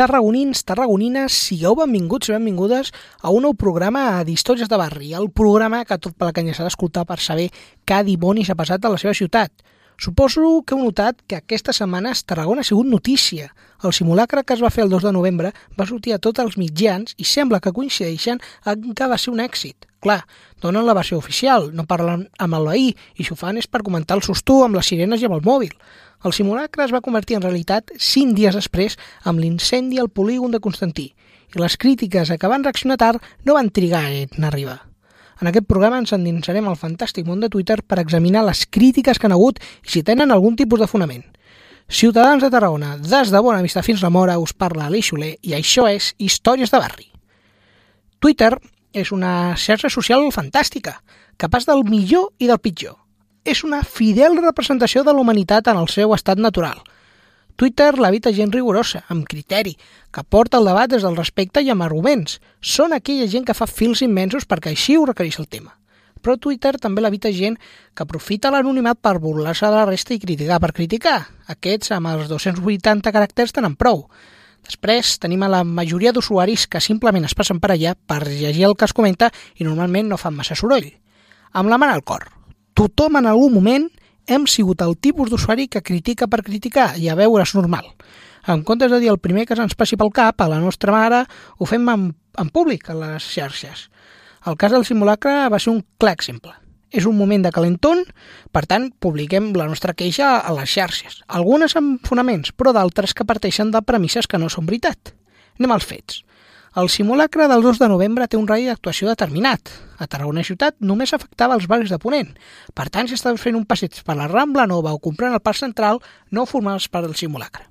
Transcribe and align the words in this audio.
tarragonins, 0.00 0.62
tarragonines, 0.64 1.34
sigueu 1.50 1.74
benvinguts 1.76 2.30
i 2.30 2.32
benvingudes 2.32 2.88
a 3.20 3.32
un 3.36 3.44
nou 3.44 3.52
programa 3.52 4.22
d'Històries 4.24 4.70
de 4.70 4.78
Barri, 4.80 5.10
el 5.12 5.28
programa 5.28 5.82
que 5.84 5.98
tot 6.00 6.14
per 6.16 6.30
la 6.30 6.32
canya 6.38 6.54
s'ha 6.56 6.64
d'escoltar 6.64 7.04
per 7.04 7.18
saber 7.20 7.50
què 7.84 7.98
dimonis 8.06 8.48
ha 8.48 8.56
passat 8.56 8.80
a 8.80 8.94
la 8.94 9.00
seva 9.02 9.12
ciutat. 9.18 9.52
Suposo 10.00 10.64
que 10.64 10.72
heu 10.72 10.80
notat 10.80 11.18
que 11.28 11.36
aquesta 11.36 11.74
setmana 11.76 12.14
Tarragona 12.24 12.62
ha 12.64 12.64
sigut 12.64 12.86
notícia. 12.88 13.50
El 13.84 13.92
simulacre 13.92 14.40
que 14.48 14.56
es 14.56 14.62
va 14.64 14.70
fer 14.72 14.86
el 14.86 14.88
2 14.88 15.04
de 15.04 15.12
novembre 15.12 15.50
va 15.76 15.86
sortir 15.90 16.14
a 16.14 16.18
tots 16.18 16.40
els 16.40 16.56
mitjans 16.56 17.12
i 17.20 17.26
sembla 17.28 17.60
que 17.60 17.74
coincideixen 17.76 18.40
en 18.64 18.94
que 18.96 19.10
va 19.12 19.20
ser 19.20 19.34
un 19.34 19.44
èxit. 19.44 19.84
Clar, 20.00 20.24
donen 20.64 20.88
la 20.88 20.96
versió 20.96 21.20
oficial, 21.20 21.68
no 21.76 21.84
parlen 21.84 22.30
amb 22.40 22.56
el 22.56 22.72
veí 22.72 22.88
i 23.20 23.28
si 23.28 23.34
ho 23.34 23.36
fan 23.36 23.60
és 23.60 23.68
per 23.68 23.84
comentar 23.84 24.16
el 24.16 24.24
sostú 24.24 24.62
amb 24.64 24.80
les 24.80 24.88
sirenes 24.88 25.20
i 25.20 25.28
amb 25.28 25.36
el 25.36 25.44
mòbil. 25.44 25.76
El 26.24 26.32
simulacre 26.32 26.88
es 26.88 26.96
va 26.96 27.04
convertir 27.04 27.36
en 27.36 27.44
realitat 27.44 27.92
cinc 28.00 28.32
dies 28.40 28.56
després 28.56 28.96
amb 29.28 29.44
l'incendi 29.44 30.00
al 30.00 30.08
polígon 30.08 30.56
de 30.56 30.64
Constantí 30.64 31.10
i 31.52 31.60
les 31.60 31.76
crítiques 31.76 32.32
a 32.32 32.40
que 32.40 32.48
van 32.48 32.64
reaccionar 32.64 32.96
tard 32.96 33.20
no 33.44 33.60
van 33.60 33.68
trigar 33.68 34.08
en 34.08 34.48
arribar. 34.48 34.89
En 35.40 35.48
aquest 35.48 35.64
programa 35.66 35.98
ens 36.02 36.12
endinsarem 36.12 36.66
al 36.68 36.76
fantàstic 36.76 37.24
món 37.24 37.40
de 37.40 37.48
Twitter 37.48 37.78
per 37.80 37.98
examinar 38.02 38.42
les 38.44 38.66
crítiques 38.68 39.18
que 39.18 39.28
han 39.28 39.34
hagut 39.36 39.60
i 39.60 39.94
si 39.94 40.02
tenen 40.04 40.32
algun 40.34 40.56
tipus 40.56 40.82
de 40.82 40.88
fonament. 40.90 41.24
Ciutadans 41.88 42.44
de 42.44 42.50
Tarragona, 42.52 42.98
des 43.00 43.32
de 43.32 43.40
Bona 43.40 43.62
Vista 43.64 43.82
fins 43.82 44.02
la 44.04 44.12
Mora, 44.12 44.38
us 44.38 44.52
parla 44.52 44.86
Aleix 44.86 45.08
Soler 45.10 45.32
i 45.42 45.56
això 45.56 45.88
és 45.88 46.12
Històries 46.18 46.70
de 46.70 46.78
Barri. 46.78 47.08
Twitter 48.20 48.52
és 48.92 49.10
una 49.16 49.56
xarxa 49.56 49.88
social 49.88 50.28
fantàstica, 50.30 51.00
capaç 51.40 51.66
del 51.66 51.82
millor 51.88 52.30
i 52.38 52.46
del 52.46 52.60
pitjor. 52.60 52.98
És 53.42 53.64
una 53.64 53.80
fidel 53.82 54.36
representació 54.44 55.02
de 55.02 55.14
la 55.16 55.24
humanitat 55.24 55.72
en 55.72 55.80
el 55.80 55.88
seu 55.88 56.12
estat 56.14 56.38
natural– 56.38 56.84
Twitter 57.60 57.98
l'habita 58.00 58.30
gent 58.32 58.54
rigorosa, 58.54 59.02
amb 59.12 59.26
criteri, 59.28 59.74
que 60.08 60.22
porta 60.24 60.56
el 60.56 60.64
debat 60.64 60.88
des 60.88 61.02
del 61.04 61.18
respecte 61.18 61.60
i 61.60 61.68
amb 61.68 61.84
arguments. 61.84 62.38
Són 62.64 62.94
aquella 62.96 63.26
gent 63.28 63.44
que 63.44 63.52
fa 63.52 63.66
fils 63.68 64.00
immensos 64.00 64.46
perquè 64.48 64.70
així 64.72 64.96
ho 64.96 65.02
requereix 65.04 65.36
el 65.42 65.48
tema. 65.52 65.74
Però 66.24 66.38
Twitter 66.40 66.72
també 66.80 67.04
l'habita 67.04 67.28
gent 67.36 67.58
que 67.92 68.06
aprofita 68.06 68.48
l'anonimat 68.48 68.96
per 69.04 69.18
burlar-se 69.20 69.68
de 69.68 69.76
la 69.76 69.84
resta 69.84 70.16
i 70.16 70.20
criticar 70.24 70.56
per 70.56 70.72
criticar. 70.72 71.18
Aquests, 71.52 71.92
amb 71.92 72.08
els 72.14 72.32
280 72.32 73.12
caràcters, 73.12 73.52
tenen 73.52 73.76
prou. 73.76 74.06
Després 74.64 75.18
tenim 75.20 75.44
a 75.44 75.52
la 75.52 75.60
majoria 75.60 76.16
d'usuaris 76.16 76.64
que 76.64 76.80
simplement 76.80 77.28
es 77.28 77.36
passen 77.36 77.60
per 77.60 77.74
allà 77.74 77.92
per 77.92 78.22
llegir 78.24 78.70
el 78.72 78.76
que 78.80 78.88
es 78.88 78.96
comenta 78.96 79.28
i 79.60 79.68
normalment 79.68 80.08
no 80.08 80.16
fan 80.16 80.32
massa 80.32 80.56
soroll. 80.56 80.88
Amb 81.52 81.68
la 81.68 81.76
mà 81.76 81.92
al 81.92 82.08
cor. 82.08 82.24
Tothom 82.72 83.20
en 83.20 83.28
algun 83.28 83.52
moment 83.52 83.90
hem 84.30 84.46
sigut 84.46 84.82
el 84.86 84.94
tipus 84.96 85.30
d'usuari 85.30 85.66
que 85.66 85.82
critica 85.82 86.28
per 86.30 86.44
criticar 86.46 86.92
i 86.96 87.08
a 87.10 87.16
veure 87.18 87.42
és 87.42 87.54
normal. 87.58 87.88
En 88.46 88.62
comptes 88.64 88.92
de 88.92 89.00
dir 89.02 89.10
el 89.10 89.18
primer 89.18 89.44
que 89.46 89.56
se'ns 89.58 89.74
passi 89.76 89.98
pel 90.00 90.12
cap 90.14 90.40
a 90.40 90.48
la 90.48 90.60
nostra 90.62 90.94
mare, 90.94 91.24
ho 91.58 91.66
fem 91.68 91.88
en, 91.90 92.06
en 92.38 92.48
públic 92.54 92.88
a 92.88 92.96
les 92.96 93.26
xarxes. 93.26 93.88
El 94.46 94.56
cas 94.56 94.72
del 94.72 94.86
simulacre 94.88 95.50
va 95.52 95.58
ser 95.60 95.74
un 95.74 95.82
clar 96.00 96.14
exemple. 96.16 96.54
És 96.90 97.04
un 97.06 97.18
moment 97.18 97.42
de 97.44 97.52
calenton, 97.54 98.00
per 98.50 98.64
tant, 98.70 98.88
publiquem 99.02 99.52
la 99.58 99.68
nostra 99.68 99.94
queixa 99.94 100.38
a 100.38 100.54
les 100.56 100.70
xarxes. 100.70 101.20
Algunes 101.28 101.76
amb 101.78 102.06
fonaments, 102.06 102.54
però 102.54 102.72
d'altres 102.74 103.14
que 103.14 103.26
parteixen 103.26 103.70
de 103.70 103.82
premisses 103.82 104.26
que 104.26 104.40
no 104.40 104.48
són 104.50 104.66
veritat. 104.66 105.12
Anem 105.58 105.76
als 105.76 105.86
fets. 105.86 106.22
El 106.76 106.88
simulacre 106.88 107.48
del 107.48 107.62
2 107.62 107.80
de 107.80 107.86
novembre 107.90 108.28
té 108.30 108.38
un 108.38 108.46
radi 108.46 108.68
d'actuació 108.68 109.08
determinat. 109.08 109.72
A 109.98 110.06
Tarragona 110.06 110.44
ciutat 110.46 110.76
només 110.78 111.10
afectava 111.10 111.56
els 111.58 111.66
barris 111.66 111.90
de 111.90 111.98
Ponent. 111.98 112.28
Per 112.78 112.86
tant, 112.94 113.08
si 113.10 113.16
estaves 113.18 113.42
fent 113.42 113.58
un 113.58 113.64
passeig 113.66 113.98
per 114.06 114.14
la 114.14 114.28
Rambla 114.30 114.68
Nova 114.70 114.92
o 114.94 115.00
comprant 115.02 115.34
el 115.34 115.42
Parc 115.42 115.58
Central, 115.58 115.98
no 116.30 116.46
formaves 116.46 116.86
part 116.86 117.08
del 117.08 117.18
simulacre. 117.18 117.66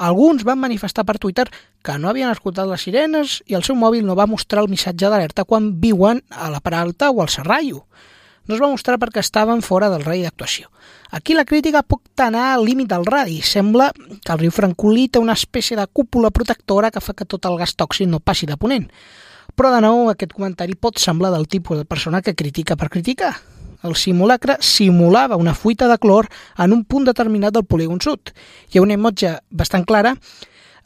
Alguns 0.00 0.46
van 0.48 0.56
manifestar 0.56 1.04
per 1.04 1.18
Twitter 1.20 1.50
que 1.84 1.98
no 2.00 2.08
havien 2.08 2.32
escoltat 2.32 2.70
les 2.70 2.80
sirenes 2.80 3.42
i 3.44 3.58
el 3.58 3.66
seu 3.66 3.76
mòbil 3.76 4.08
no 4.08 4.16
va 4.16 4.24
mostrar 4.24 4.64
el 4.64 4.72
missatge 4.72 5.12
d'alerta 5.12 5.44
quan 5.44 5.74
viuen 5.82 6.24
a 6.30 6.48
la 6.48 6.64
Peralta 6.64 7.10
o 7.12 7.20
al 7.20 7.28
Serrallo 7.28 7.84
no 8.46 8.56
es 8.56 8.60
va 8.62 8.70
mostrar 8.70 8.98
perquè 8.98 9.22
estaven 9.22 9.62
fora 9.62 9.90
del 9.92 10.04
radi 10.04 10.22
d'actuació. 10.24 10.70
Aquí 11.10 11.34
la 11.34 11.44
crítica 11.44 11.82
pot 11.82 12.22
anar 12.22 12.52
al 12.54 12.64
límit 12.64 12.88
del 12.90 13.06
radi. 13.06 13.40
Sembla 13.42 13.90
que 13.92 14.32
el 14.32 14.38
riu 14.38 14.52
Francolí 14.54 15.08
té 15.08 15.18
una 15.18 15.36
espècie 15.38 15.76
de 15.78 15.86
cúpula 15.86 16.30
protectora 16.30 16.90
que 16.90 17.02
fa 17.02 17.14
que 17.14 17.26
tot 17.26 17.46
el 17.46 17.58
gas 17.58 17.76
tòxic 17.76 18.08
no 18.08 18.20
passi 18.20 18.46
de 18.46 18.56
ponent. 18.56 18.88
Però, 19.54 19.72
de 19.74 19.80
nou, 19.82 20.08
aquest 20.10 20.32
comentari 20.32 20.76
pot 20.78 20.98
semblar 21.02 21.32
del 21.34 21.48
tipus 21.50 21.78
de 21.78 21.84
persona 21.84 22.22
que 22.22 22.36
critica 22.38 22.76
per 22.76 22.88
criticar. 22.88 23.34
El 23.82 23.96
simulacre 23.96 24.58
simulava 24.60 25.38
una 25.40 25.54
fuita 25.54 25.88
de 25.88 25.96
clor 25.98 26.28
en 26.58 26.72
un 26.72 26.84
punt 26.84 27.06
determinat 27.08 27.54
del 27.54 27.64
polígon 27.64 28.00
sud. 28.00 28.32
Hi 28.70 28.78
ha 28.78 28.84
una 28.84 28.96
imatge 28.98 29.38
bastant 29.50 29.86
clara 29.88 30.14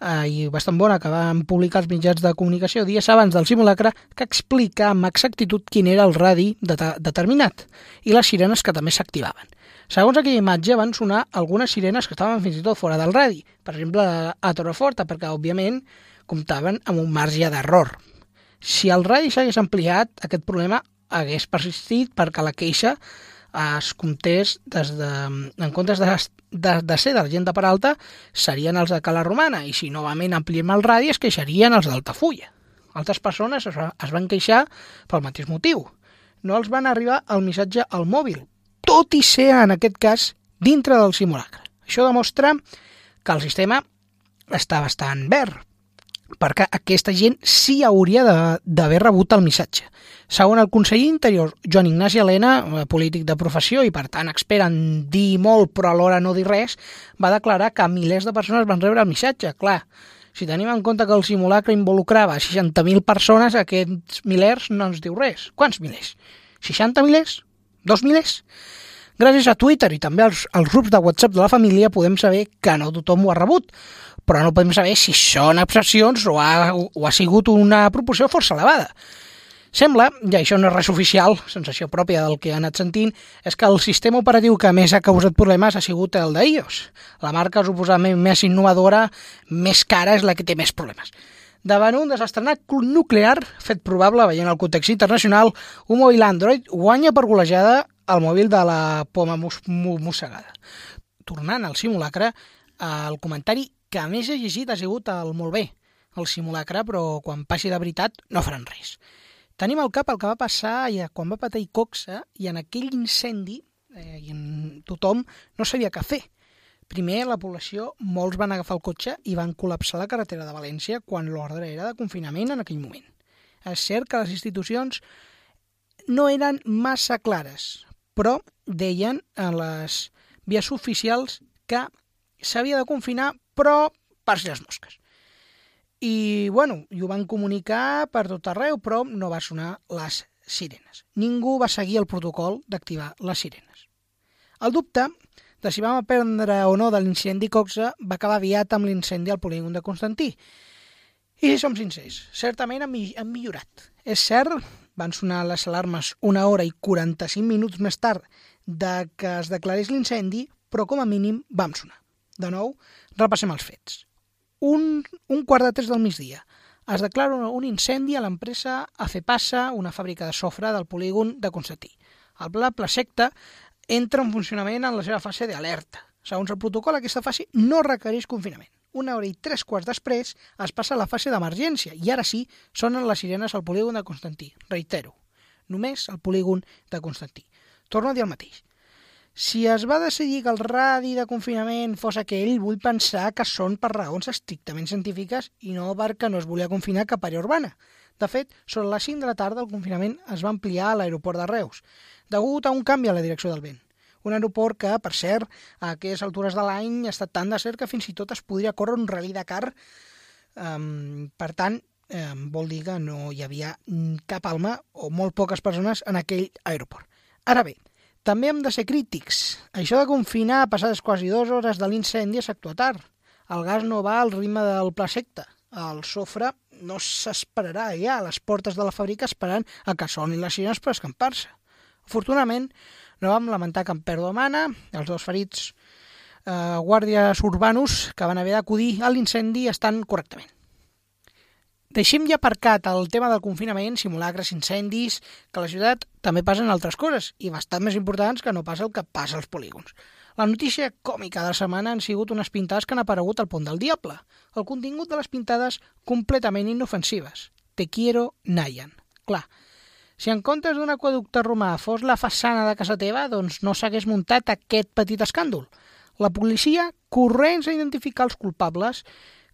eh, 0.00 0.26
i 0.28 0.48
bastant 0.52 0.78
bona 0.80 0.98
que 1.00 1.10
van 1.12 1.42
publicar 1.48 1.82
els 1.82 1.90
mitjans 1.90 2.22
de 2.22 2.34
comunicació 2.38 2.84
dies 2.88 3.08
abans 3.08 3.34
del 3.34 3.46
simulacre 3.46 3.92
que 4.14 4.26
explica 4.26 4.90
amb 4.90 5.08
exactitud 5.10 5.66
quin 5.70 5.90
era 5.90 6.06
el 6.08 6.14
radi 6.14 6.54
de 6.60 6.76
determinat 6.98 7.66
i 8.04 8.14
les 8.16 8.26
sirenes 8.26 8.62
que 8.62 8.72
també 8.72 8.94
s'activaven. 8.94 9.50
Segons 9.88 10.16
aquella 10.16 10.40
imatge 10.40 10.76
van 10.80 10.94
sonar 10.96 11.26
algunes 11.32 11.72
sirenes 11.76 12.08
que 12.08 12.16
estaven 12.16 12.40
fins 12.42 12.56
i 12.58 12.64
tot 12.64 12.78
fora 12.78 12.96
del 12.96 13.12
radi, 13.12 13.44
per 13.62 13.74
exemple 13.74 14.04
a 14.32 14.54
Torreforta, 14.56 15.04
perquè 15.04 15.28
òbviament 15.28 15.82
comptaven 16.26 16.80
amb 16.88 17.02
un 17.02 17.12
marge 17.12 17.50
d'error. 17.52 17.92
Si 18.64 18.88
el 18.88 19.04
radi 19.04 19.30
s'hagués 19.30 19.60
ampliat, 19.60 20.10
aquest 20.24 20.44
problema 20.48 20.80
hagués 21.14 21.46
persistit 21.46 22.14
perquè 22.16 22.42
la 22.42 22.54
queixa 22.56 22.94
es 23.54 23.92
comptés 23.94 24.58
des 24.66 24.90
de, 24.98 25.10
en 25.56 25.72
comptes 25.74 26.00
de, 26.02 26.16
de, 26.50 26.74
de 26.82 26.98
ser 26.98 27.14
gent 27.30 27.46
de 27.46 27.54
Peralta, 27.54 27.94
serien 28.32 28.76
els 28.76 28.90
de 28.90 29.00
Cala 29.00 29.22
Romana, 29.22 29.64
i 29.64 29.72
si 29.72 29.90
novament 29.90 30.34
ampliem 30.34 30.70
el 30.74 30.82
radi 30.82 31.12
es 31.12 31.20
queixarien 31.22 31.74
els 31.74 31.86
d'Altafulla. 31.86 32.50
Altres 32.94 33.20
persones 33.20 33.66
es, 33.66 33.76
es 33.76 34.14
van 34.14 34.28
queixar 34.30 34.64
pel 35.10 35.22
mateix 35.22 35.48
motiu. 35.50 35.84
No 36.42 36.58
els 36.58 36.70
van 36.70 36.86
arribar 36.86 37.22
el 37.30 37.42
missatge 37.42 37.86
al 37.90 38.06
mòbil, 38.06 38.42
tot 38.84 39.14
i 39.14 39.22
ser, 39.22 39.50
en 39.62 39.74
aquest 39.74 39.98
cas, 39.98 40.32
dintre 40.60 40.98
del 41.00 41.14
simulacre. 41.16 41.62
Això 41.86 42.04
demostra 42.06 42.52
que 43.24 43.32
el 43.32 43.42
sistema 43.42 43.80
està 44.52 44.80
bastant 44.84 45.26
verd, 45.32 45.56
perquè 46.40 46.66
aquesta 46.70 47.12
gent 47.16 47.36
sí 47.40 47.82
hauria 47.84 48.24
d'haver 48.64 49.00
rebut 49.02 49.32
el 49.36 49.44
missatge. 49.44 49.84
Segons 50.28 50.62
el 50.62 50.70
conseller 50.72 51.04
Interior, 51.06 51.52
Joan 51.62 51.86
Ignasi 51.90 52.18
Helena, 52.22 52.54
eh, 52.64 52.86
polític 52.90 53.26
de 53.28 53.36
professió 53.36 53.84
i 53.84 53.92
per 53.92 54.06
tant 54.08 54.30
expert 54.32 54.64
en 54.66 54.76
dir 55.10 55.38
molt 55.38 55.74
però 55.76 55.92
alhora 55.92 56.20
no 56.20 56.32
dir 56.34 56.46
res, 56.48 56.78
va 57.22 57.32
declarar 57.34 57.72
que 57.74 57.88
milers 57.88 58.24
de 58.24 58.32
persones 58.32 58.66
van 58.66 58.80
rebre 58.80 59.04
el 59.04 59.08
missatge. 59.08 59.52
Clar, 59.54 59.82
si 60.32 60.46
tenim 60.46 60.68
en 60.68 60.82
compte 60.82 61.06
que 61.06 61.14
el 61.14 61.22
simulacre 61.24 61.72
involucrava 61.72 62.40
60.000 62.40 63.04
persones, 63.04 63.54
aquests 63.54 64.24
milers 64.24 64.70
no 64.70 64.88
ens 64.90 65.00
diu 65.04 65.14
res. 65.14 65.50
Quants 65.54 65.78
milers? 65.80 66.16
60 66.60 67.04
milers? 67.06 67.42
Dos 67.84 68.02
milers? 68.02 68.42
Gràcies 69.14 69.46
a 69.46 69.54
Twitter 69.54 69.92
i 69.94 70.00
també 70.02 70.24
als, 70.24 70.42
als 70.50 70.72
grups 70.72 70.90
de 70.90 70.98
WhatsApp 70.98 71.36
de 71.36 71.42
la 71.44 71.50
família 71.50 71.90
podem 71.94 72.16
saber 72.18 72.48
que 72.60 72.72
no 72.80 72.90
tothom 72.94 73.26
ho 73.26 73.30
ha 73.30 73.36
rebut, 73.38 73.68
però 74.26 74.40
no 74.42 74.50
podem 74.54 74.72
saber 74.74 74.96
si 74.98 75.14
són 75.14 75.60
excepcions 75.62 76.24
o 76.26 76.40
ha, 76.42 76.72
o 76.74 77.06
ha 77.06 77.12
sigut 77.14 77.52
una 77.52 77.86
proporció 77.94 78.26
força 78.32 78.56
elevada. 78.58 78.90
Sembla, 79.74 80.08
i 80.22 80.34
això 80.38 80.54
no 80.58 80.68
és 80.68 80.74
res 80.74 80.90
oficial, 80.90 81.34
sensació 81.50 81.88
pròpia 81.90 82.22
del 82.22 82.36
que 82.42 82.52
ha 82.52 82.58
anat 82.60 82.78
sentint, 82.78 83.10
és 83.42 83.56
que 83.58 83.66
el 83.66 83.80
sistema 83.82 84.20
operatiu 84.22 84.54
que 84.58 84.70
més 84.74 84.94
ha 84.94 85.02
causat 85.02 85.34
problemes 85.38 85.74
ha 85.74 85.82
sigut 85.82 86.14
el 86.18 86.34
d'iOS. 86.34 86.80
La 87.26 87.32
marca 87.34 87.64
suposadament 87.66 88.18
més 88.22 88.44
innovadora, 88.46 89.08
més 89.50 89.82
cara, 89.82 90.14
és 90.14 90.26
la 90.26 90.34
que 90.38 90.46
té 90.46 90.54
més 90.58 90.70
problemes. 90.70 91.10
Davant 91.64 91.96
un 91.96 92.10
desastrenat 92.12 92.60
nuclear, 92.82 93.38
fet 93.62 93.82
probable 93.82 94.26
veient 94.30 94.50
el 94.50 94.60
context 94.60 94.90
internacional, 94.94 95.54
un 95.88 96.02
mòbil 96.02 96.22
Android 96.22 96.70
guanya 96.70 97.10
per 97.10 97.26
golejada 97.26 97.82
el 98.06 98.20
mòbil 98.20 98.50
de 98.52 98.60
la 98.68 99.04
poma 99.12 99.36
mus 99.40 99.60
mossegada. 99.66 100.52
Tornant 101.24 101.64
al 101.64 101.76
simulacre, 101.76 102.32
el 102.84 103.18
comentari 103.20 103.70
que 103.88 104.02
més 104.10 104.28
he 104.28 104.36
llegit 104.36 104.70
ha 104.70 104.76
sigut 104.76 105.08
el 105.08 105.32
molt 105.36 105.54
bé, 105.54 105.64
el 106.18 106.26
simulacre, 106.28 106.84
però 106.84 107.20
quan 107.24 107.44
passi 107.48 107.70
de 107.72 107.78
veritat 107.78 108.20
no 108.30 108.42
faran 108.42 108.66
res. 108.68 108.98
Tenim 109.56 109.78
al 109.78 109.92
cap 109.94 110.10
el 110.10 110.18
que 110.18 110.30
va 110.30 110.38
passar 110.38 110.90
ja, 110.90 111.08
quan 111.14 111.30
va 111.30 111.38
patir 111.38 111.68
Coxa 111.72 112.24
i 112.42 112.48
en 112.50 112.58
aquell 112.58 112.90
incendi 112.92 113.60
eh, 113.94 114.18
tothom 114.84 115.22
no 115.58 115.64
sabia 115.64 115.92
què 115.94 116.02
fer. 116.02 116.20
Primer, 116.90 117.22
la 117.24 117.38
població, 117.40 117.92
molts 117.98 118.36
van 118.36 118.52
agafar 118.52 118.76
el 118.76 118.82
cotxe 118.84 119.14
i 119.30 119.36
van 119.38 119.54
col·lapsar 119.56 120.02
la 120.02 120.08
carretera 120.10 120.44
de 120.44 120.52
València 120.52 121.00
quan 121.00 121.30
l'ordre 121.32 121.70
era 121.70 121.86
de 121.88 121.96
confinament 121.96 122.52
en 122.52 122.64
aquell 122.64 122.82
moment. 122.82 123.06
És 123.64 123.86
cert 123.88 124.10
que 124.10 124.20
les 124.20 124.34
institucions 124.34 125.00
no 126.10 126.28
eren 126.28 126.60
massa 126.66 127.16
clares, 127.18 127.86
però 128.14 128.38
deien 128.66 129.20
en 129.36 129.58
les 129.58 130.08
vies 130.46 130.70
oficials 130.72 131.40
que 131.66 131.86
s'havia 132.40 132.78
de 132.78 132.88
confinar, 132.88 133.32
però 133.54 133.90
per 134.24 134.38
si 134.38 134.48
les 134.48 134.62
mosques. 134.62 134.98
I, 136.04 136.48
bueno, 136.52 136.84
i 136.90 137.00
ho 137.00 137.08
van 137.08 137.24
comunicar 137.26 138.10
per 138.12 138.26
tot 138.28 138.50
arreu, 138.52 138.78
però 138.82 139.02
no 139.08 139.30
va 139.32 139.40
sonar 139.40 139.78
les 139.94 140.24
sirenes. 140.44 141.04
Ningú 141.16 141.56
va 141.62 141.70
seguir 141.72 142.00
el 142.02 142.08
protocol 142.10 142.60
d'activar 142.68 143.14
les 143.24 143.40
sirenes. 143.40 143.86
El 144.60 144.72
dubte 144.72 145.08
de 145.64 145.72
si 145.72 145.80
vam 145.80 145.96
aprendre 145.96 146.60
o 146.68 146.76
no 146.76 146.90
de 146.92 147.00
l'incendi 147.00 147.48
Coxa 147.48 147.94
va 148.04 148.18
acabar 148.18 148.36
aviat 148.36 148.76
amb 148.76 148.84
l'incendi 148.88 149.32
al 149.32 149.40
polígon 149.40 149.72
de 149.72 149.82
Constantí. 149.84 150.34
I 151.40 151.54
si 151.54 151.58
som 151.58 151.74
sincers, 151.76 152.20
certament 152.36 152.84
han 152.84 152.92
millorat. 152.92 153.88
És 154.04 154.20
cert, 154.28 154.60
van 154.96 155.12
sonar 155.12 155.44
les 155.46 155.66
alarmes 155.68 156.14
una 156.20 156.46
hora 156.46 156.64
i 156.64 156.72
45 156.80 157.46
minuts 157.46 157.80
més 157.82 157.98
tard 157.98 158.24
de 158.66 159.08
que 159.16 159.38
es 159.40 159.50
declarés 159.52 159.90
l'incendi, 159.90 160.46
però 160.70 160.86
com 160.86 161.00
a 161.00 161.06
mínim 161.08 161.42
vam 161.50 161.74
sonar. 161.74 162.00
De 162.38 162.50
nou, 162.50 162.74
repassem 163.18 163.52
els 163.54 163.64
fets. 163.64 164.04
Un, 164.64 165.04
un 165.28 165.44
quart 165.44 165.66
de 165.66 165.74
tres 165.76 165.90
del 165.90 166.02
migdia. 166.02 166.44
Es 166.90 167.00
declara 167.00 167.36
un 167.48 167.64
incendi 167.64 168.16
a 168.16 168.22
l'empresa 168.24 168.82
Acepasa, 169.00 169.70
una 169.72 169.92
fàbrica 169.92 170.26
de 170.26 170.36
sofre 170.36 170.72
del 170.72 170.86
polígon 170.86 171.36
de 171.40 171.50
Constantí. 171.50 171.94
El 172.40 172.50
pla 172.52 172.72
Placecta 172.74 173.30
entra 173.88 174.24
en 174.24 174.32
funcionament 174.32 174.84
en 174.84 174.96
la 174.96 175.04
seva 175.06 175.20
fase 175.20 175.46
d'alerta. 175.48 176.02
Segons 176.24 176.50
el 176.50 176.58
protocol, 176.58 176.96
aquesta 176.98 177.22
fase 177.22 177.46
no 177.52 177.82
requereix 177.84 178.26
confinament. 178.26 178.72
Una 178.94 179.16
hora 179.18 179.26
i 179.26 179.34
tres 179.34 179.64
quarts 179.66 179.88
després 179.90 180.36
es 180.64 180.72
passa 180.72 180.94
a 180.94 180.98
la 181.00 181.08
fase 181.10 181.32
d'emergència 181.32 181.96
i 181.98 182.12
ara 182.14 182.22
sí 182.22 182.44
sonen 182.72 183.08
les 183.08 183.24
sirenes 183.24 183.54
al 183.54 183.64
polígon 183.66 183.98
de 183.98 184.04
Constantí. 184.06 184.52
Reitero, 184.70 185.16
només 185.66 186.06
al 186.12 186.20
polígon 186.22 186.62
de 186.94 187.00
Constantí. 187.02 187.42
Torno 187.90 188.12
a 188.12 188.14
dir 188.14 188.22
el 188.22 188.30
mateix. 188.30 188.62
Si 189.34 189.64
es 189.66 189.82
va 189.90 189.98
decidir 189.98 190.44
que 190.44 190.52
el 190.54 190.62
radi 190.62 191.16
de 191.18 191.26
confinament 191.26 191.96
fos 191.98 192.20
aquell, 192.20 192.52
vull 192.62 192.78
pensar 192.78 193.32
que 193.34 193.42
són 193.50 193.74
per 193.82 193.90
raons 193.96 194.30
estrictament 194.30 194.86
científiques 194.86 195.50
i 195.66 195.74
no 195.74 195.90
perquè 195.98 196.30
no 196.30 196.38
es 196.38 196.46
volia 196.46 196.70
confinar 196.70 197.08
cap 197.10 197.26
àrea 197.26 197.42
urbana. 197.42 197.72
De 198.22 198.28
fet, 198.30 198.54
sobre 198.64 198.92
les 198.94 199.10
5 199.10 199.24
de 199.24 199.32
la 199.32 199.34
tarda 199.34 199.64
el 199.64 199.72
confinament 199.72 200.14
es 200.30 200.46
va 200.46 200.54
ampliar 200.54 200.92
a 200.92 201.00
l'aeroport 201.00 201.42
de 201.42 201.50
Reus, 201.50 201.82
degut 202.30 202.70
a 202.70 202.70
un 202.70 202.86
canvi 202.86 203.10
a 203.10 203.16
la 203.18 203.26
direcció 203.26 203.50
del 203.50 203.64
vent. 203.64 203.83
Un 204.24 204.36
aeroport 204.36 204.78
que, 204.80 204.92
per 205.04 205.12
cert, 205.16 205.48
a 205.80 205.94
aquestes 205.94 206.24
altures 206.26 206.56
de 206.56 206.64
l'any 206.64 207.04
ha 207.06 207.12
estat 207.12 207.32
tan 207.32 207.52
de 207.52 207.60
cert 207.60 207.80
que 207.80 207.90
fins 207.90 208.08
i 208.08 208.16
tot 208.16 208.32
es 208.32 208.42
podria 208.42 208.72
córrer 208.72 208.96
un 208.98 209.08
rally 209.08 209.32
de 209.36 209.44
car. 209.48 209.74
Um, 210.54 211.30
per 211.36 211.52
tant, 211.56 211.80
um, 212.14 212.44
vol 212.54 212.70
dir 212.72 212.82
que 212.86 212.98
no 213.02 213.32
hi 213.32 213.42
havia 213.44 213.74
cap 214.30 214.46
alma 214.50 214.78
o 214.92 215.10
molt 215.10 215.36
poques 215.36 215.64
persones 215.64 216.04
en 216.08 216.20
aquell 216.20 216.48
aeroport. 216.64 217.08
Ara 217.44 217.64
bé, 217.66 217.76
també 218.24 218.48
hem 218.48 218.62
de 218.64 218.72
ser 218.72 218.86
crítics. 218.88 219.58
Això 219.76 219.98
de 220.00 220.08
confinar 220.08 220.62
passades 220.72 221.02
quasi 221.04 221.28
dues 221.28 221.50
hores 221.52 221.76
de 221.80 221.88
l'incendi 221.90 222.40
és 222.40 222.48
actuar 222.48 222.78
tard. 222.78 223.02
El 223.52 223.66
gas 223.66 223.84
no 223.84 224.00
va 224.02 224.22
al 224.22 224.32
ritme 224.32 224.62
del 224.64 224.94
pla 224.96 225.08
secta. 225.12 225.44
El 225.76 226.00
sofre 226.08 226.54
no 226.88 226.96
s'esperarà 227.02 227.90
ja 228.00 228.16
a 228.16 228.24
les 228.24 228.38
portes 228.40 228.78
de 228.78 228.86
la 228.86 228.94
fàbrica 228.94 229.28
esperant 229.28 229.66
a 229.84 229.94
que 229.98 230.08
sonin 230.08 230.40
les 230.40 230.56
sirenes 230.56 230.80
per 230.80 230.94
escampar-se. 230.94 231.50
Afortunadament, 232.08 232.70
no 233.20 233.34
vam 233.34 233.50
lamentar 233.52 233.84
cap 233.84 234.00
pèrdua 234.04 234.32
humana, 234.34 234.66
els 234.92 235.06
dos 235.10 235.22
ferits 235.22 235.70
eh, 236.46 236.78
guàrdies 236.80 237.42
urbanos 237.44 238.12
que 238.16 238.26
van 238.26 238.38
haver 238.38 238.56
d'acudir 238.56 239.02
a 239.02 239.10
l'incendi 239.10 239.68
estan 239.68 240.02
correctament. 240.02 240.50
Deixem 241.94 242.24
ja 242.26 242.40
aparcat 242.40 242.88
el 242.90 243.06
tema 243.06 243.28
del 243.30 243.42
confinament, 243.42 243.94
simulacres, 244.00 244.50
incendis, 244.50 245.20
que 245.52 245.60
a 245.60 245.62
la 245.62 245.70
ciutat 245.70 246.08
també 246.26 246.42
passen 246.42 246.72
altres 246.72 246.96
coses, 246.98 247.34
i 247.38 247.52
bastant 247.54 247.84
més 247.86 247.94
importants 247.94 248.42
que 248.42 248.52
no 248.52 248.64
passa 248.66 248.82
el 248.88 248.90
que 248.90 249.04
passa 249.06 249.38
als 249.38 249.46
polígons. 249.46 249.94
La 250.34 250.48
notícia 250.50 250.88
còmica 251.06 251.44
de 251.44 251.52
la 251.52 251.54
setmana 251.54 251.92
han 251.94 252.02
sigut 252.02 252.32
unes 252.34 252.50
pintades 252.50 252.86
que 252.86 252.96
han 252.96 253.04
aparegut 253.04 253.38
al 253.38 253.46
Pont 253.46 253.68
del 253.68 253.78
Diable. 253.78 254.16
El 254.58 254.66
contingut 254.66 255.06
de 255.06 255.20
les 255.20 255.30
pintades 255.30 255.78
completament 256.02 256.72
inofensives. 256.72 257.52
Te 257.78 257.86
quiero, 257.86 258.34
Nayan. 258.42 258.90
Clar, 259.24 259.44
si 260.16 260.30
en 260.30 260.42
comptes 260.42 260.76
d'un 260.78 260.92
aquaducte 260.92 261.42
romà 261.42 261.74
fos 261.78 262.04
la 262.06 262.16
façana 262.16 262.68
de 262.68 262.76
casa 262.78 262.96
teva, 262.96 263.26
doncs 263.28 263.62
no 263.66 263.74
s'hagués 263.74 264.06
muntat 264.06 264.50
aquest 264.52 264.92
petit 264.94 265.20
escàndol. 265.20 265.66
La 266.22 266.30
policia 266.30 266.92
corrents 267.10 267.66
a 267.66 267.74
identificar 267.74 268.28
els 268.28 268.36
culpables, 268.38 269.02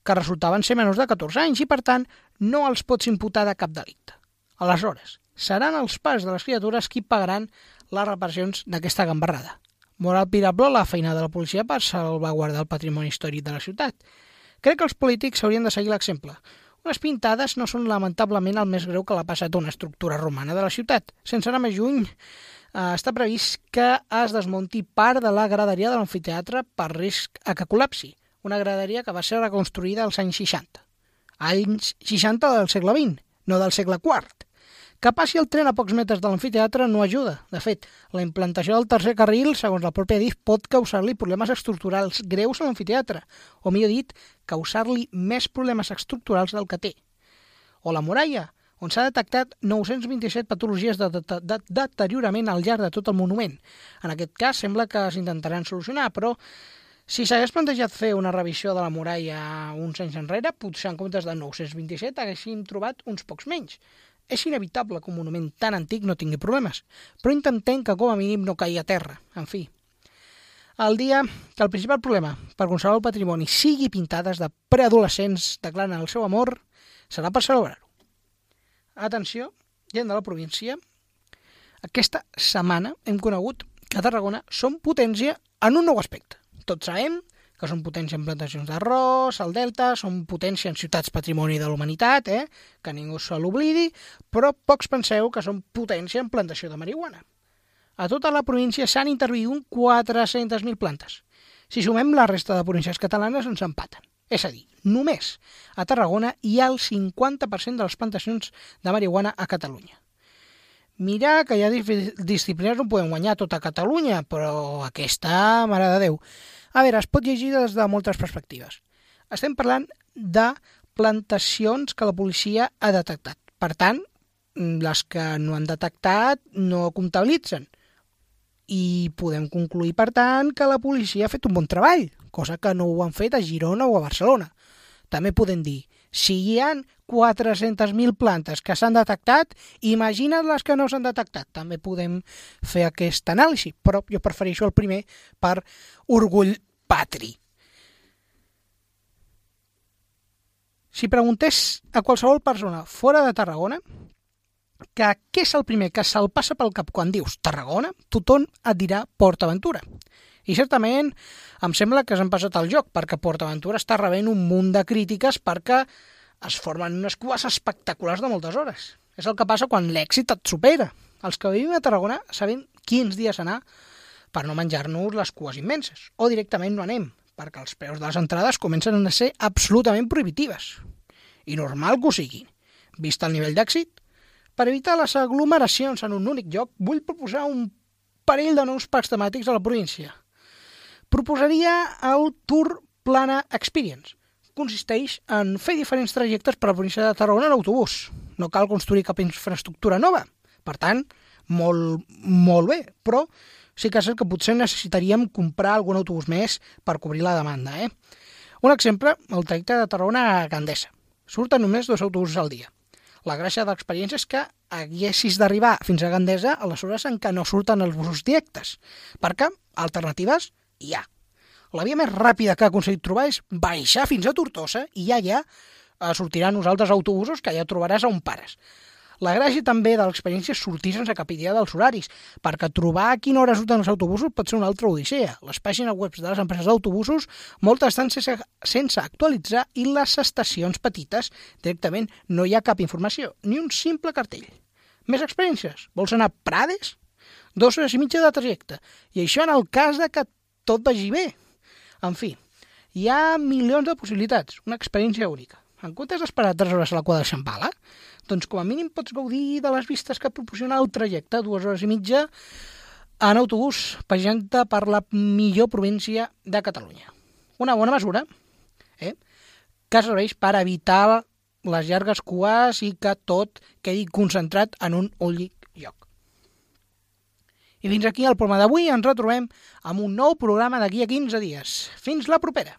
que 0.04 0.16
resultaven 0.16 0.62
ser 0.64 0.76
menors 0.76 1.00
de 1.00 1.06
14 1.08 1.40
anys 1.42 1.60
i, 1.60 1.66
per 1.68 1.80
tant, 1.84 2.06
no 2.40 2.64
els 2.68 2.84
pots 2.84 3.08
imputar 3.08 3.44
de 3.48 3.56
cap 3.56 3.72
delicte. 3.72 4.16
Aleshores, 4.60 5.18
seran 5.36 5.76
els 5.76 5.98
pares 5.98 6.24
de 6.24 6.32
les 6.32 6.44
criatures 6.44 6.88
qui 6.88 7.02
pagaran 7.02 7.48
les 7.90 8.08
reparacions 8.08 8.64
d'aquesta 8.66 9.06
gambarrada. 9.08 9.58
Moral 10.00 10.30
pirable 10.32 10.70
la 10.72 10.86
feina 10.88 11.14
de 11.14 11.20
la 11.20 11.32
policia 11.32 11.64
per 11.68 11.82
salvaguardar 11.84 12.64
el 12.64 12.68
patrimoni 12.68 13.12
històric 13.12 13.44
de 13.44 13.56
la 13.56 13.60
ciutat. 13.60 13.96
Crec 14.60 14.78
que 14.80 14.86
els 14.88 14.96
polítics 14.96 15.44
haurien 15.44 15.64
de 15.64 15.72
seguir 15.72 15.92
l'exemple. 15.92 16.36
Unes 16.85 17.00
pintades 17.03 17.56
no 17.61 17.67
són 17.69 17.85
lamentablement 17.88 18.62
el 18.62 18.69
més 18.69 18.87
greu 18.88 19.05
que 19.05 19.17
l'ha 19.17 19.27
passat 19.29 19.56
una 19.59 19.69
estructura 19.73 20.17
romana 20.21 20.56
de 20.56 20.62
la 20.65 20.73
ciutat. 20.73 21.12
Sense 21.25 21.50
anar 21.50 21.61
més 21.61 21.77
lluny, 21.77 22.06
eh, 22.06 22.93
està 22.97 23.12
previst 23.12 23.61
que 23.75 23.88
es 24.23 24.32
desmunti 24.32 24.82
part 24.82 25.21
de 25.23 25.32
la 25.35 25.47
graderia 25.49 25.91
de 25.91 25.99
l'amfiteatre 26.00 26.65
per 26.65 26.91
risc 26.97 27.41
a 27.44 27.55
que 27.55 27.69
col·lapsi. 27.69 28.15
Una 28.43 28.59
graderia 28.59 29.03
que 29.05 29.12
va 29.12 29.23
ser 29.23 29.43
reconstruïda 29.43 30.06
als 30.06 30.19
anys 30.23 30.41
60. 30.41 30.81
Anys 31.50 31.94
60 32.00 32.55
del 32.56 32.69
segle 32.73 32.97
XX, 32.97 33.21
no 33.47 33.59
del 33.61 33.77
segle 33.77 34.00
IV. 34.00 34.50
Que 35.00 35.14
passi 35.17 35.38
el 35.41 35.47
tren 35.49 35.64
a 35.64 35.73
pocs 35.73 35.94
metres 35.97 36.20
de 36.20 36.29
l'amfiteatre 36.29 36.85
no 36.93 37.00
ajuda. 37.00 37.38
De 37.49 37.61
fet, 37.64 37.87
la 38.12 38.20
implantació 38.20 38.76
del 38.76 38.88
tercer 38.88 39.14
carril, 39.17 39.55
segons 39.56 39.81
la 39.87 39.94
pròpia 39.97 40.19
DIF, 40.20 40.35
pot 40.44 40.67
causar-li 40.69 41.14
problemes 41.17 41.49
estructurals 41.55 42.20
greus 42.29 42.61
a 42.61 42.67
l'amfiteatre, 42.67 43.23
o 43.64 43.73
millor 43.73 43.88
dit, 43.94 44.12
causar-li 44.44 45.06
més 45.12 45.47
problemes 45.49 45.88
estructurals 45.94 46.52
del 46.52 46.69
que 46.69 46.76
té. 46.82 46.91
O 47.81 47.94
la 47.97 48.02
muralla, 48.05 48.50
on 48.85 48.93
s'ha 48.93 49.06
detectat 49.08 49.56
927 49.64 50.44
patologies 50.50 51.00
de, 51.00 51.08
de, 51.17 51.25
de, 51.25 51.41
de 51.49 51.58
deteriorament 51.81 52.53
al 52.53 52.61
llarg 52.61 52.85
de 52.85 52.93
tot 52.93 53.08
el 53.08 53.17
monument. 53.17 53.56
En 54.05 54.12
aquest 54.12 54.37
cas 54.37 54.61
sembla 54.61 54.85
que 54.85 55.06
s'intentaran 55.17 55.64
solucionar, 55.64 56.11
però 56.12 56.35
si 57.11 57.25
s'hagués 57.26 57.56
plantejat 57.56 57.91
fer 57.91 58.12
una 58.14 58.31
revisió 58.37 58.76
de 58.76 58.85
la 58.85 58.93
muralla 58.93 59.41
uns 59.81 60.05
anys 60.05 60.20
enrere, 60.20 60.53
potser 60.53 60.93
en 60.93 61.00
comptes 61.00 61.25
de 61.25 61.35
927 61.41 62.20
haguéssim 62.20 62.61
trobat 62.69 63.00
uns 63.08 63.25
pocs 63.25 63.49
menys. 63.50 63.81
És 64.31 64.47
inevitable 64.47 65.00
que 65.03 65.11
un 65.11 65.19
monument 65.19 65.50
tan 65.59 65.75
antic 65.75 66.06
no 66.06 66.15
tingui 66.17 66.38
problemes, 66.38 66.85
però 67.21 67.35
intentem 67.35 67.82
que 67.85 67.97
com 67.99 68.12
a 68.12 68.19
mínim 68.19 68.47
no 68.47 68.55
caigui 68.55 68.79
a 68.79 68.87
terra. 68.87 69.19
En 69.35 69.49
fi, 69.50 69.65
el 70.81 70.97
dia 70.97 71.21
que 71.56 71.65
el 71.67 71.71
principal 71.71 72.00
problema 72.00 72.37
per 72.56 72.69
conservar 72.71 72.97
el 72.97 73.05
patrimoni 73.05 73.49
sigui 73.50 73.91
pintades 73.93 74.38
de 74.41 74.49
preadolescents 74.73 75.59
declarant 75.61 75.99
el 75.99 76.09
seu 76.09 76.25
amor 76.25 76.55
serà 77.11 77.29
per 77.35 77.43
celebrar-ho. 77.44 77.85
Atenció, 78.94 79.50
gent 79.93 80.09
de 80.09 80.17
la 80.17 80.25
província, 80.25 80.79
aquesta 81.82 82.23
setmana 82.37 82.94
hem 83.05 83.19
conegut 83.19 83.67
que 83.91 83.99
a 83.99 84.05
Tarragona 84.06 84.44
som 84.49 84.79
potència 84.79 85.35
en 85.67 85.77
un 85.77 85.88
nou 85.91 85.99
aspecte. 86.00 86.38
Tots 86.65 86.87
sabem 86.87 87.19
que 87.60 87.68
són 87.68 87.82
potència 87.84 88.16
en 88.16 88.24
plantacions 88.24 88.68
d'arròs, 88.68 89.40
al 89.44 89.52
Delta, 89.52 89.92
són 90.00 90.22
potència 90.28 90.72
en 90.72 90.78
ciutats 90.80 91.12
patrimoni 91.12 91.58
de 91.60 91.68
la 91.68 91.76
humanitat, 91.76 92.30
eh? 92.32 92.46
que 92.80 92.94
ningú 92.96 93.20
se 93.20 93.36
l'oblidi, 93.36 93.90
però 94.32 94.55
pocs 94.55 94.88
penseu 94.88 95.29
que 95.31 95.44
són 95.44 95.60
potència 95.76 96.24
en 96.24 96.32
plantació 96.32 96.72
de 96.72 96.81
marihuana. 96.81 97.20
A 98.00 98.08
tota 98.08 98.32
la 98.32 98.43
província 98.43 98.88
s'han 98.88 99.10
intervingut 99.12 99.67
400.000 99.69 100.81
plantes. 100.81 101.20
Si 101.69 101.84
sumem 101.84 102.14
la 102.17 102.24
resta 102.26 102.56
de 102.56 102.64
províncies 102.64 102.98
catalanes 102.98 103.46
ens 103.46 103.60
empaten. 103.62 104.00
És 104.31 104.46
a 104.46 104.50
dir, 104.55 104.64
només 104.86 105.34
a 105.76 105.84
Tarragona 105.84 106.32
hi 106.46 106.60
ha 106.60 106.70
el 106.70 106.79
50% 106.81 107.76
de 107.76 107.84
les 107.84 107.96
plantacions 107.98 108.55
de 108.81 108.94
marihuana 108.94 109.34
a 109.36 109.46
Catalunya. 109.50 109.98
Mira 111.00 111.44
que 111.48 111.56
hi 111.56 111.62
ha 111.64 111.70
disciplines 111.72 112.81
on 112.81 112.88
podem 112.88 113.10
guanyar 113.12 113.36
tota 113.40 113.60
Catalunya, 113.60 114.22
però 114.29 114.84
aquesta, 114.86 115.67
mare 115.69 115.86
de 115.94 116.00
Déu, 116.06 116.19
a 116.72 116.84
veure, 116.84 117.00
es 117.00 117.08
pot 117.10 117.27
llegir 117.27 117.50
des 117.55 117.74
de 117.74 117.86
moltes 117.91 118.19
perspectives. 118.20 118.81
Estem 119.31 119.56
parlant 119.58 119.86
de 120.15 120.50
plantacions 120.98 121.94
que 121.94 122.06
la 122.06 122.15
policia 122.17 122.70
ha 122.81 122.93
detectat. 122.94 123.39
Per 123.60 123.72
tant, 123.74 124.00
les 124.55 125.03
que 125.05 125.27
no 125.39 125.55
han 125.56 125.67
detectat 125.69 126.41
no 126.55 126.91
comptabilitzen. 126.96 127.67
I 128.70 129.10
podem 129.19 129.48
concluir, 129.50 129.94
per 129.98 130.10
tant, 130.15 130.53
que 130.55 130.69
la 130.70 130.79
policia 130.82 131.27
ha 131.27 131.32
fet 131.32 131.46
un 131.46 131.56
bon 131.56 131.67
treball, 131.67 132.08
cosa 132.31 132.58
que 132.58 132.74
no 132.74 132.86
ho 132.86 133.03
han 133.03 133.15
fet 133.15 133.34
a 133.34 133.43
Girona 133.43 133.89
o 133.91 133.96
a 133.98 134.05
Barcelona. 134.05 134.50
També 135.10 135.32
podem 135.34 135.62
dir, 135.67 135.81
si 136.10 136.36
hi 136.43 136.58
ha 136.60 136.72
400.000 137.10 138.14
plantes 138.19 138.62
que 138.62 138.76
s'han 138.79 138.94
detectat, 138.94 139.55
imagina't 139.82 140.46
les 140.46 140.62
que 140.67 140.76
no 140.79 140.86
s'han 140.88 141.06
detectat. 141.06 141.48
També 141.52 141.79
podem 141.79 142.20
fer 142.62 142.86
aquest 142.86 143.31
anàlisi, 143.31 143.72
però 143.74 144.02
jo 144.10 144.22
prefereixo 144.22 144.69
el 144.69 144.74
primer 144.76 145.02
per 145.40 145.58
orgull 146.06 146.55
patri. 146.90 147.34
Si 150.90 151.08
preguntés 151.08 151.81
a 151.94 152.02
qualsevol 152.02 152.43
persona 152.43 152.84
fora 152.84 153.22
de 153.24 153.34
Tarragona 153.34 153.79
que 154.96 155.10
què 155.31 155.44
és 155.44 155.55
el 155.55 155.64
primer 155.69 155.90
que 155.94 156.05
se'l 156.05 156.31
passa 156.34 156.56
pel 156.58 156.72
cap 156.74 156.90
quan 156.93 157.12
dius 157.14 157.38
Tarragona, 157.43 157.93
tothom 158.08 158.46
et 158.46 158.79
dirà 158.81 159.05
Port 159.17 159.43
Aventura. 159.46 159.82
I 160.50 160.56
certament 160.58 161.12
em 161.66 161.74
sembla 161.76 162.02
que 162.06 162.16
s'han 162.19 162.32
passat 162.32 162.56
el 162.58 162.70
joc, 162.72 162.88
perquè 162.94 163.20
PortAventura 163.22 163.78
està 163.78 163.98
rebent 164.00 164.30
un 164.30 164.40
munt 164.48 164.72
de 164.74 164.82
crítiques 164.88 165.38
perquè 165.38 165.84
es 166.48 166.56
formen 166.64 166.96
unes 166.98 167.19
cues 167.20 167.44
espectaculars 167.46 168.24
de 168.24 168.30
moltes 168.32 168.56
hores. 168.56 168.88
És 169.20 169.28
el 169.30 169.36
que 169.38 169.46
passa 169.46 169.69
quan 169.70 169.90
l'èxit 169.94 170.32
et 170.34 170.42
supera. 170.48 170.88
Els 171.22 171.36
que 171.38 171.52
vivim 171.52 171.74
a 171.76 171.82
Tarragona 171.84 172.19
sabem 172.34 172.64
quins 172.88 173.19
dies 173.19 173.38
anar 173.42 173.60
per 174.32 174.46
no 174.48 174.56
menjar-nos 174.56 175.14
les 175.19 175.32
cues 175.36 175.58
immenses. 175.60 176.08
O 176.16 176.30
directament 176.32 176.74
no 176.74 176.86
anem, 176.86 177.10
perquè 177.36 177.62
els 177.62 177.76
preus 177.76 178.00
de 178.00 178.06
les 178.06 178.19
entrades 178.19 178.58
comencen 178.58 178.96
a 179.06 179.12
ser 179.14 179.32
absolutament 179.38 180.08
prohibitives. 180.08 180.78
i 181.46 181.56
normal 181.56 181.98
que 181.98 182.08
ho 182.08 182.12
sigui. 182.12 182.44
Vist 183.00 183.22
el 183.26 183.32
nivell 183.34 183.56
d'èxit, 183.56 184.00
per 184.54 184.69
evitar 184.69 184.96
les 185.00 185.16
aglomeracions 185.16 186.02
en 186.06 186.12
un 186.12 186.28
únic 186.28 186.50
lloc, 186.52 186.70
vull 186.78 187.02
proposar 187.02 187.46
un 187.48 187.70
parell 188.28 188.54
de 188.54 188.66
nous 188.69 188.86
parcs 188.86 189.10
temàtics 189.10 189.48
a 189.48 189.56
la 189.56 189.62
província. 189.64 190.12
Proposaria 191.10 191.98
el 192.06 192.29
Tour 192.46 192.84
Plana 193.02 193.40
Experience. 193.50 194.14
Consisteix 194.55 195.17
en 195.26 195.56
fer 195.58 195.74
diferents 195.74 196.12
trajectes 196.14 196.55
per 196.55 196.69
la 196.70 196.74
província 196.79 197.02
de 197.02 197.17
Tarragona 197.19 197.48
en 197.48 197.55
autobús. 197.56 198.12
No 198.38 198.46
cal 198.46 198.69
construir 198.70 199.02
cap 199.08 199.19
infraestructura 199.19 199.98
nova. 199.98 200.20
Per 200.62 200.76
tant, 200.79 201.00
molt, 201.50 202.05
molt 202.22 202.70
bé, 202.70 202.79
però 203.02 203.24
sí 203.74 203.90
que 203.90 203.98
és 203.98 204.10
que 204.14 204.29
potser 204.29 204.55
necessitaríem 204.55 205.26
comprar 205.34 205.72
algun 205.74 205.98
autobús 205.98 206.31
més 206.31 206.60
per 206.86 207.00
cobrir 207.02 207.24
la 207.26 207.34
demanda. 207.40 207.74
Eh? 207.82 207.90
Un 208.62 208.70
exemple, 208.70 209.17
el 209.34 209.43
trajecte 209.43 209.81
de 209.81 209.90
Tarragona 209.90 210.24
a 210.36 210.46
Gandesa. 210.52 210.94
Surten 211.26 211.67
només 211.67 211.90
dos 211.90 212.06
autobusos 212.06 212.38
al 212.38 212.55
dia. 212.55 212.70
La 213.26 213.34
gràcia 213.34 213.67
de 213.67 213.74
l'experiència 213.74 214.22
és 214.22 214.29
que 214.31 214.46
haguessis 214.70 215.43
d'arribar 215.43 215.74
fins 215.82 216.06
a 216.06 216.14
Gandesa 216.14 216.55
a 216.55 216.70
les 216.70 216.86
hores 216.86 217.10
en 217.10 217.19
què 217.19 217.34
no 217.34 217.43
surten 217.43 217.82
els 217.82 217.98
busos 217.98 218.22
directes, 218.22 218.79
perquè 219.19 219.50
alternatives 219.74 220.52
hi 220.81 220.94
ha. 220.96 221.05
La 221.77 221.87
via 221.87 221.99
més 221.99 222.10
ràpida 222.10 222.56
que 222.58 222.67
ha 222.67 222.72
aconseguit 222.72 223.03
trobar 223.05 223.29
és 223.31 223.41
baixar 223.51 224.08
fins 224.10 224.27
a 224.27 224.34
Tortosa 224.34 224.87
i 224.99 225.06
ja 225.06 225.20
ja 225.22 225.43
eh, 225.44 226.15
sortiran 226.19 226.56
uns 226.58 226.67
altres 226.67 226.91
autobusos 226.91 227.43
que 227.44 227.55
ja 227.55 227.69
trobaràs 227.69 228.06
on 228.08 228.19
pares. 228.25 228.56
La 229.20 229.34
gràcia 229.37 229.60
també 229.60 229.93
de 230.01 230.05
l'experiència 230.08 230.55
és 230.55 230.60
sortir 230.65 230.94
sense 230.94 231.13
cap 231.17 231.29
idea 231.34 231.53
dels 231.53 231.75
horaris, 231.77 232.06
perquè 232.41 232.70
trobar 232.72 233.10
a 233.13 233.19
quina 233.20 233.43
hora 233.43 233.55
surten 233.55 233.82
els 233.82 233.91
autobusos 233.93 234.32
pot 234.32 234.49
ser 234.49 234.56
una 234.56 234.70
altra 234.70 234.89
odissea. 234.89 235.34
Les 235.44 235.60
pàgines 235.60 235.96
web 235.96 236.17
de 236.17 236.25
les 236.25 236.41
empreses 236.41 236.65
d'autobusos 236.65 237.29
moltes 237.60 237.93
estan 237.93 238.08
sense, 238.15 238.39
sense 238.65 239.03
actualitzar 239.03 239.67
i 239.77 239.84
les 239.84 240.17
estacions 240.25 240.81
petites 240.81 241.29
directament 241.60 242.08
no 242.32 242.49
hi 242.49 242.56
ha 242.56 242.65
cap 242.65 242.81
informació, 242.81 243.34
ni 243.44 243.60
un 243.60 243.69
simple 243.69 244.17
cartell. 244.17 244.49
Més 245.06 245.20
experiències? 245.27 245.91
Vols 245.94 246.17
anar 246.17 246.31
a 246.32 246.37
Prades? 246.49 246.96
Dos 247.55 247.77
hores 247.77 247.93
i 247.93 248.01
mitja 248.01 248.25
de 248.25 248.32
trajecte. 248.32 248.81
I 249.13 249.27
això 249.27 249.44
en 249.44 249.53
el 249.53 249.69
cas 249.69 250.01
de 250.01 250.08
que 250.08 250.25
tot 250.64 250.84
vagi 250.86 251.10
bé. 251.12 251.26
En 252.06 252.17
fi, 252.17 252.34
hi 252.96 253.08
ha 253.08 253.38
milions 253.38 253.86
de 253.86 253.96
possibilitats, 253.96 254.60
una 254.67 254.79
experiència 254.81 255.29
única. 255.31 255.60
En 255.84 255.94
comptes 255.96 256.20
d'esperar 256.20 256.56
3 256.58 256.74
hores 256.76 256.93
a 256.93 256.98
la 256.98 257.05
cua 257.06 257.20
de 257.20 257.29
Xampala, 257.29 257.70
doncs 258.29 258.48
com 258.50 258.60
a 258.60 258.67
mínim 258.67 258.90
pots 258.93 259.14
gaudir 259.17 259.60
de 259.64 259.72
les 259.74 259.88
vistes 259.88 260.20
que 260.20 260.31
proporciona 260.31 260.79
el 260.79 260.90
trajecte, 260.93 261.40
dues 261.43 261.64
hores 261.64 261.82
i 261.82 261.88
mitja, 261.90 262.26
en 263.20 263.40
autobús, 263.40 263.98
pagant 264.08 264.46
per 264.48 264.86
la 264.88 265.02
millor 265.12 265.69
província 265.69 266.31
de 266.44 266.62
Catalunya. 266.64 267.12
Una 267.58 267.74
bona 267.76 267.93
mesura, 267.93 268.24
eh? 268.98 269.14
que 269.90 270.02
serveix 270.02 270.32
per 270.34 270.55
evitar 270.60 271.22
les 271.69 271.88
llargues 271.88 272.22
cues 272.24 272.81
i 272.86 272.94
que 272.96 273.12
tot 273.29 273.60
quedi 273.84 274.06
concentrat 274.08 274.79
en 274.81 274.96
un 274.96 275.10
únic. 275.19 275.59
I 277.81 277.89
fins 277.89 278.06
aquí 278.08 278.27
el 278.29 278.37
programa 278.37 278.60
d'avui. 278.60 278.91
Ens 278.93 279.06
retrobem 279.06 279.49
amb 279.82 280.05
un 280.05 280.15
nou 280.19 280.37
programa 280.37 280.81
d'aquí 280.82 281.05
a 281.05 281.10
15 281.10 281.41
dies. 281.41 281.81
Fins 282.01 282.29
la 282.29 282.41
propera! 282.43 282.77